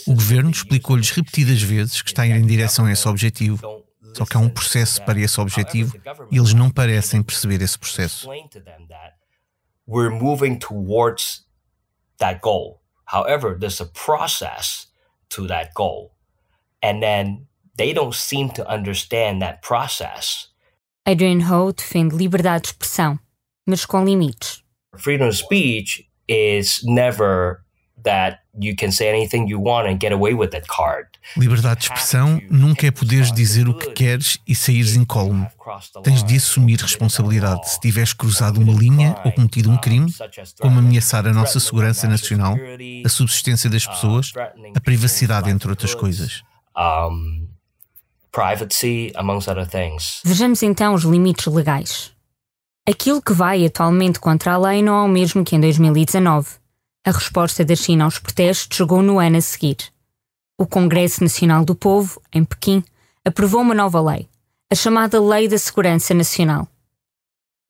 O 0.07 0.15
governo 0.15 0.51
explicou-lhes 0.51 1.11
repetidas 1.11 1.61
vezes 1.61 2.01
que 2.01 2.09
está 2.09 2.27
ir 2.27 2.37
em 2.37 2.47
direção 2.47 2.87
a 2.87 2.93
esse 2.93 3.07
objetivo, 3.07 3.61
só 4.17 4.25
que 4.25 4.37
há 4.37 4.41
um 4.41 4.49
processo 4.49 5.05
para 5.05 5.21
esse 5.21 5.39
objetivo 5.39 5.95
e 6.31 6.39
eles 6.39 6.55
não 6.55 6.71
parecem 6.71 7.23
perceber 7.23 7.61
esse 7.61 7.79
processo. 7.79 8.29
We're 9.87 10.11
moving 10.11 10.59
towards 10.59 11.42
that 12.18 12.40
goal. 12.40 12.81
However, 13.05 13.57
there's 13.59 13.81
a 13.81 13.87
process 13.87 14.87
to 15.31 15.47
that 15.47 15.75
goal. 15.75 16.14
And 16.83 17.03
then 17.03 17.47
they 17.77 17.92
don't 17.92 18.14
seem 18.14 18.51
to 18.51 18.68
understand 18.68 19.42
that 19.42 19.62
process. 19.62 20.49
Adrian 21.07 21.40
Ho 21.40 21.73
defende 21.73 22.14
liberdade 22.14 22.62
de 22.62 22.68
expressão, 22.68 23.18
mas 23.66 23.85
com 23.85 24.05
limites. 24.05 24.62
Freedom 24.97 25.29
of 25.29 25.37
speech 25.37 26.09
is 26.29 26.83
never 26.85 27.64
that 28.05 28.44
you 28.61 28.75
can 28.77 28.90
say 28.90 29.09
anything 29.09 29.49
you 29.49 29.61
want 29.61 29.88
and 29.88 29.99
get 30.01 30.12
away 30.12 30.35
with 30.35 30.49
that 30.51 30.67
card. 30.69 31.09
Liberdade 31.37 31.81
de 31.81 31.85
expressão 31.85 32.40
nunca 32.51 32.87
é 32.87 32.90
poderes 32.90 33.33
dizer 33.33 33.69
o 33.69 33.75
que 33.75 33.90
queres 33.93 34.38
e 34.47 34.55
saíres 34.55 34.97
incólume. 34.97 35.47
Tens 36.03 36.23
de 36.23 36.37
assumir 36.37 36.81
responsabilidade 36.81 37.69
se 37.69 37.81
tiveres 37.81 38.12
cruzado 38.12 38.61
uma 38.61 38.73
linha 38.73 39.17
ou 39.25 39.33
cometido 39.33 39.71
um 39.71 39.77
crime, 39.77 40.12
como 40.61 40.79
ameaçar 40.79 41.27
a 41.27 41.33
nossa 41.33 41.59
segurança 41.59 42.07
nacional, 42.07 42.57
a 43.05 43.09
subsistência 43.09 43.69
das 43.69 43.87
pessoas, 43.87 44.33
a 44.75 44.81
privacidade, 44.81 45.51
entre 45.51 45.69
outras 45.69 45.95
coisas. 45.95 46.43
Privacy, 48.31 49.12
amongst 49.14 49.49
other 49.49 49.67
things. 49.67 50.21
Vejamos 50.25 50.62
então 50.62 50.95
os 50.95 51.05
limites 51.05 51.47
legais. 51.47 52.12
Aquilo 52.87 53.23
que 53.23 53.33
vai 53.33 53.64
atualmente 53.64 54.19
contra 54.21 54.53
a 54.53 54.59
lei 54.59 54.83
não 54.83 54.95
é 54.99 55.03
o 55.05 55.09
mesmo 55.09 55.45
que 55.45 55.57
em 55.57 55.61
2019. 55.61 56.49
A 57.07 57.11
resposta 57.11 57.62
da 57.62 57.77
China 57.77 58.05
aos 58.05 58.19
protestos 58.19 58.75
chegou 58.75 59.03
no 59.03 59.19
ano 59.19 59.37
a 59.37 59.40
seguir. 59.43 59.77
O 60.59 60.67
Congresso 60.67 61.23
Nacional 61.23 61.62
do 61.62 61.75
Povo, 61.75 62.19
em 62.33 62.43
Pequim, 62.43 62.83
aprovou 63.23 63.61
uma 63.61 63.75
nova 63.75 64.01
lei, 64.01 64.27
a 64.73 64.75
chamada 64.75 65.21
Lei 65.21 65.47
da 65.47 65.59
Segurança 65.59 66.14
Nacional. 66.14 66.67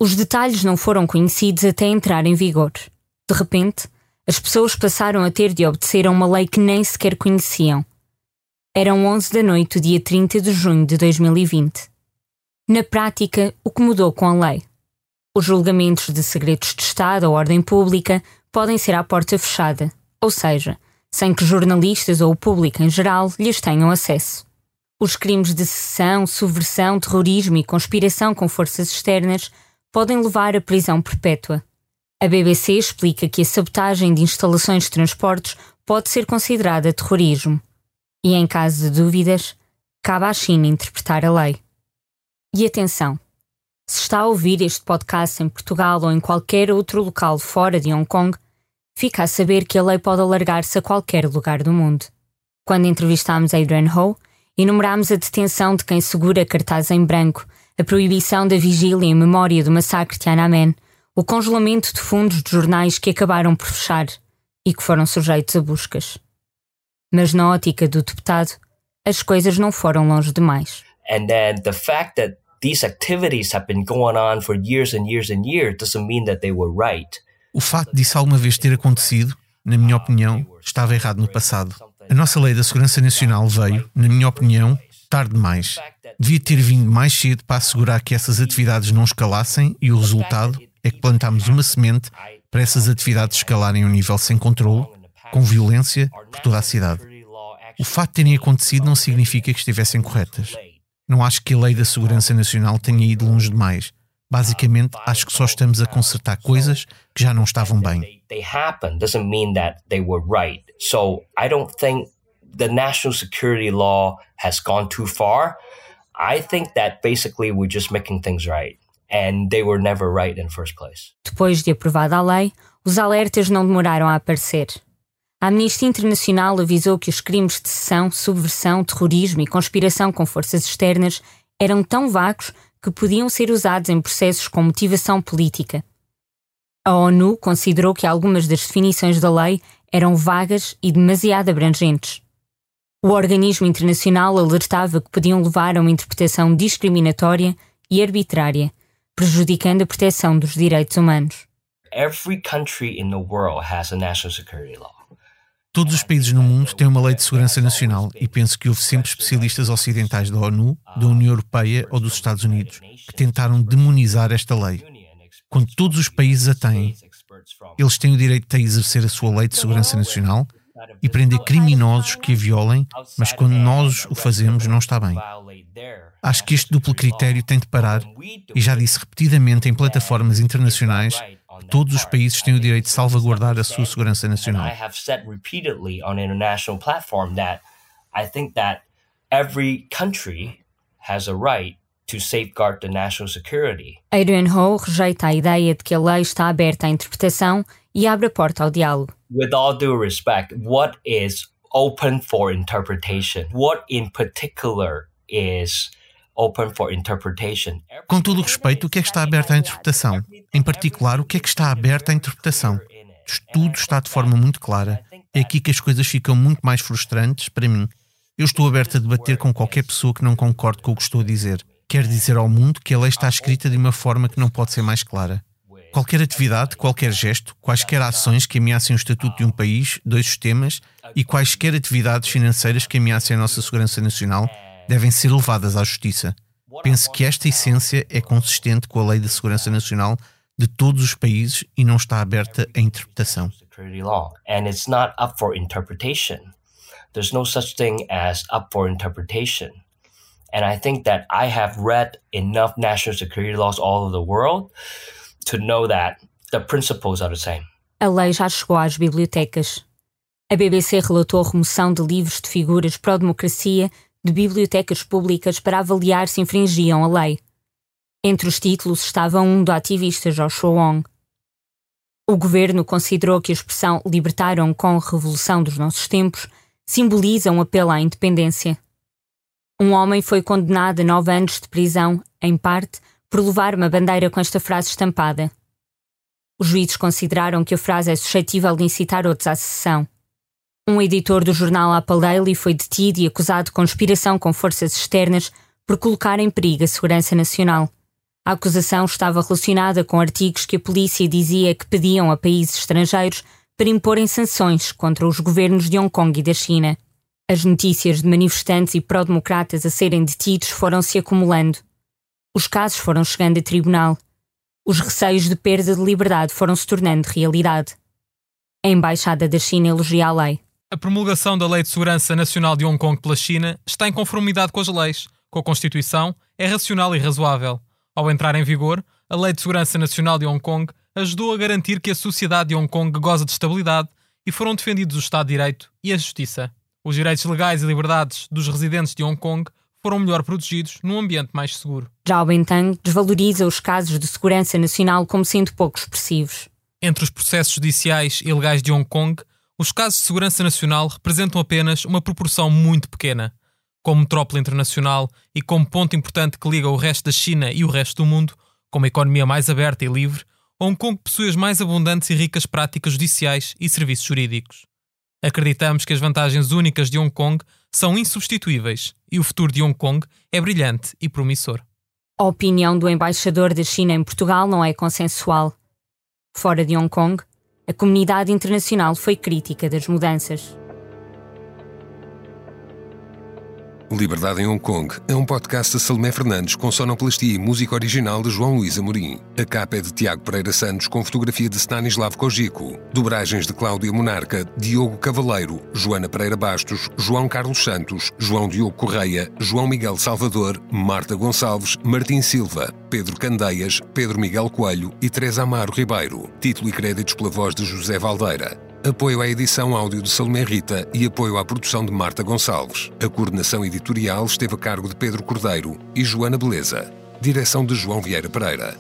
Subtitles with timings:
[0.01, 2.70] Os detalhes não foram conhecidos até entrar em vigor.
[3.29, 3.88] De repente,
[4.25, 7.85] as pessoas passaram a ter de obedecer a uma lei que nem sequer conheciam.
[8.73, 11.90] Eram 11 da noite dia 30 de junho de 2020.
[12.68, 14.62] Na prática, o que mudou com a lei?
[15.37, 18.23] Os julgamentos de segredos de Estado ou ordem pública
[18.55, 20.79] podem ser à porta fechada, ou seja,
[21.11, 24.47] sem que jornalistas ou o público em geral lhes tenham acesso.
[25.01, 29.51] Os crimes de secessão, subversão, terrorismo e conspiração com forças externas
[29.90, 31.64] podem levar à prisão perpétua.
[32.23, 37.61] A BBC explica que a sabotagem de instalações de transportes pode ser considerada terrorismo.
[38.25, 39.57] E em caso de dúvidas,
[40.01, 41.59] cabe à China interpretar a lei.
[42.55, 43.19] E atenção!
[43.85, 47.93] Se está a ouvir este podcast em Portugal ou em qualquer outro local fora de
[47.93, 48.38] Hong Kong,
[48.94, 52.07] fica a saber que a lei pode alargar-se a qualquer lugar do mundo.
[52.64, 54.16] Quando entrevistámos Adrian Ho,
[54.57, 57.46] enumerámos a detenção de quem segura cartaz em branco,
[57.78, 60.74] a proibição da vigília em memória do massacre de Tiananmen,
[61.16, 64.07] o congelamento de fundos de jornais que acabaram por fechar
[64.66, 66.18] e que foram sujeitos a buscas.
[67.12, 68.52] Mas na ótica do deputado,
[69.04, 70.83] as coisas não foram longe demais.
[71.11, 75.30] And then the fact that these activities have been going on for years and years
[75.30, 77.20] and years doesn't mean that they were right.
[77.55, 79.33] O facto disso alguma vez ter acontecido,
[79.64, 81.73] na minha opinião, estava errado no passado.
[82.11, 84.77] A nossa lei da segurança nacional veio, na minha opinião,
[85.09, 85.77] tarde demais.
[86.19, 90.61] Devia ter vindo mais cedo para assegurar que essas atividades não escalassem e o resultado
[90.83, 92.11] é que plantámos uma semente
[92.51, 94.88] para essas atividades escalarem a um nível sem controle,
[95.31, 97.03] com violência por toda a cidade.
[97.79, 100.55] O facto de terem acontecido não significa que estivessem corretas.
[101.09, 103.93] Não acho que a lei da segurança nacional tenha ido longe demais.
[104.35, 108.20] Basicamente, acho que só estamos a consertar coisas que já não estavam bem.
[108.27, 110.64] They happen doesn't mean that they were right.
[110.81, 112.09] So I don't think
[112.59, 115.57] the national security law has gone too far.
[116.18, 118.77] I think that basically we're just making things right.
[119.09, 121.12] And they were never right in the first place.
[121.25, 122.53] Depois de aprovada a lei,
[122.85, 124.66] os alertas não demoraram a aparecer.
[125.40, 130.64] A Amnistia Internacional avisou que os crimes de sessão, subversão, terrorismo e conspiração com forças
[130.64, 131.23] externas
[131.61, 132.53] eram tão vagos
[132.85, 135.83] que podiam ser usados em processos com motivação política.
[136.85, 139.59] A ONU considerou que algumas das definições da lei
[139.90, 142.20] eram vagas e demasiado abrangentes.
[143.03, 147.57] O organismo internacional alertava que podiam levar a uma interpretação discriminatória
[147.90, 148.70] e arbitrária,
[149.16, 151.47] prejudicando a proteção dos direitos humanos.
[151.90, 155.04] Every country in the world has a national security law.
[155.75, 158.81] Todos os países no mundo têm uma lei de segurança nacional e penso que houve
[158.81, 164.31] sempre especialistas ocidentais da ONU, da União Europeia ou dos Estados Unidos que tentaram demonizar
[164.31, 164.85] esta lei.
[165.49, 166.95] Quando todos os países a têm,
[167.77, 170.47] eles têm o direito de exercer a sua lei de segurança nacional
[171.03, 172.87] e prender criminosos que a violem,
[173.19, 175.17] mas quando nós o fazemos não está bem.
[176.23, 178.01] Acho que este duplo critério tem de parar
[178.55, 181.21] e já disse repetidamente em plataformas internacionais
[181.71, 184.67] Todos os países têm o direito de salvaguardar a sua segurança nacional.
[184.67, 187.62] I have said repeatedly on an international platform that
[188.14, 188.83] I think that
[189.31, 190.61] every country
[191.09, 193.99] has a right to safeguard the national security.
[194.12, 197.64] Adrian Ho rejeita a ideia de que a lei está aberta à interpretação
[197.95, 199.12] e abre a porta ao diálogo.
[199.31, 203.47] With all due respect, what is open for interpretation?
[203.53, 205.90] What in particular is
[206.37, 207.83] open for interpretation?
[208.07, 210.23] Com todo o respeito, o que é que está aberto à interpretação?
[210.55, 212.81] Em particular, o que é que está aberto à interpretação?
[213.53, 215.03] Tudo está de forma muito clara.
[215.35, 217.88] É aqui que as coisas ficam muito mais frustrantes para mim.
[218.38, 221.23] Eu estou aberto a debater com qualquer pessoa que não concorde com o que estou
[221.23, 221.61] a dizer.
[221.88, 224.73] Quero dizer ao mundo que a lei está escrita de uma forma que não pode
[224.73, 225.45] ser mais clara.
[225.93, 230.81] Qualquer atividade, qualquer gesto, quaisquer ações que ameacem o estatuto de um país, dois sistemas
[231.17, 234.49] e quaisquer atividades financeiras que ameacem a nossa segurança nacional
[234.88, 236.35] devem ser levadas à justiça.
[236.83, 240.17] Penso que esta essência é consistente com a Lei de Segurança Nacional
[240.59, 243.51] de todos os países e não está aberta à interpretação.
[244.49, 246.55] And it's not up for interpretation.
[247.12, 249.71] There's no such thing as up for interpretation.
[250.53, 254.71] And I think that I have read enough national security laws all over the world
[255.47, 256.21] to know that
[256.53, 257.64] the principles are the same.
[258.01, 259.85] A lei já chegou às bibliotecas.
[260.51, 263.90] A BBC relatou a remoção de livros de figuras pró-democracia
[264.25, 267.38] de bibliotecas públicas para avaliar se infringiam a lei.
[268.27, 271.05] Entre os títulos estava um do ativista Joshua Wong.
[272.27, 276.49] O governo considerou que a expressão libertar Hong Kong revolução dos nossos tempos
[276.87, 278.79] simboliza um apelo à independência.
[279.79, 284.31] Um homem foi condenado a nove anos de prisão, em parte, por levar uma bandeira
[284.31, 285.53] com esta frase estampada.
[286.59, 290.09] Os juízes consideraram que a frase é suscetível de incitar outros à secessão.
[290.89, 295.53] Um editor do jornal Apple Daily foi detido e acusado de conspiração com forças externas
[295.87, 297.91] por colocar em perigo a segurança nacional.
[298.46, 303.42] A acusação estava relacionada com artigos que a polícia dizia que pediam a países estrangeiros
[303.74, 306.98] para imporem sanções contra os governos de Hong Kong e da China.
[307.50, 311.78] As notícias de manifestantes e pró-democratas a serem detidos foram se acumulando.
[312.54, 314.18] Os casos foram chegando a tribunal.
[314.87, 317.96] Os receios de perda de liberdade foram se tornando realidade.
[318.85, 320.61] A Embaixada da China elogia a lei.
[320.90, 324.70] A promulgação da Lei de Segurança Nacional de Hong Kong pela China está em conformidade
[324.70, 327.80] com as leis, com a Constituição, é racional e razoável.
[328.14, 332.00] Ao entrar em vigor, a Lei de Segurança Nacional de Hong Kong ajudou a garantir
[332.00, 334.09] que a sociedade de Hong Kong goza de estabilidade
[334.46, 336.70] e foram defendidos o Estado de Direito e a Justiça.
[337.03, 339.68] Os direitos legais e liberdades dos residentes de Hong Kong
[340.00, 342.09] foram melhor protegidos num ambiente mais seguro.
[342.29, 346.68] Zhao Bentang desvaloriza os casos de segurança nacional como sendo pouco expressivos.
[347.03, 349.42] Entre os processos judiciais e legais de Hong Kong,
[349.79, 353.53] os casos de segurança nacional representam apenas uma proporção muito pequena.
[354.05, 357.88] Como metrópole internacional e como ponto importante que liga o resto da China e o
[357.88, 358.55] resto do mundo,
[358.90, 360.45] com uma economia mais aberta e livre,
[360.79, 364.85] Hong Kong possui as mais abundantes e ricas práticas judiciais e serviços jurídicos.
[365.43, 369.95] Acreditamos que as vantagens únicas de Hong Kong são insubstituíveis e o futuro de Hong
[369.95, 371.81] Kong é brilhante e promissor.
[372.38, 375.75] A opinião do embaixador da China em Portugal não é consensual.
[376.55, 377.43] Fora de Hong Kong,
[377.88, 380.77] a comunidade internacional foi crítica das mudanças.
[384.11, 388.43] Liberdade em Hong Kong é um podcast de Salomé Fernandes com sonoplastia e música original
[388.43, 389.40] de João Luís Amorim.
[389.59, 392.99] A capa é de Tiago Pereira Santos com fotografia de Stanislav Kojiko.
[393.12, 399.51] Dobragens de Cláudia Monarca, Diogo Cavaleiro, Joana Pereira Bastos, João Carlos Santos, João Diogo Correia,
[399.59, 405.93] João Miguel Salvador, Marta Gonçalves, Martim Silva, Pedro Candeias, Pedro Miguel Coelho e Teresa Amaro
[405.93, 406.51] Ribeiro.
[406.61, 411.07] Título e créditos pela voz de José Valdeira apoio à edição áudio de Salomé Rita
[411.12, 413.12] e apoio à produção de Marta Gonçalves.
[413.23, 417.12] A coordenação editorial esteve a cargo de Pedro Cordeiro e Joana Beleza.
[417.38, 418.97] Direção de João Vieira Pereira.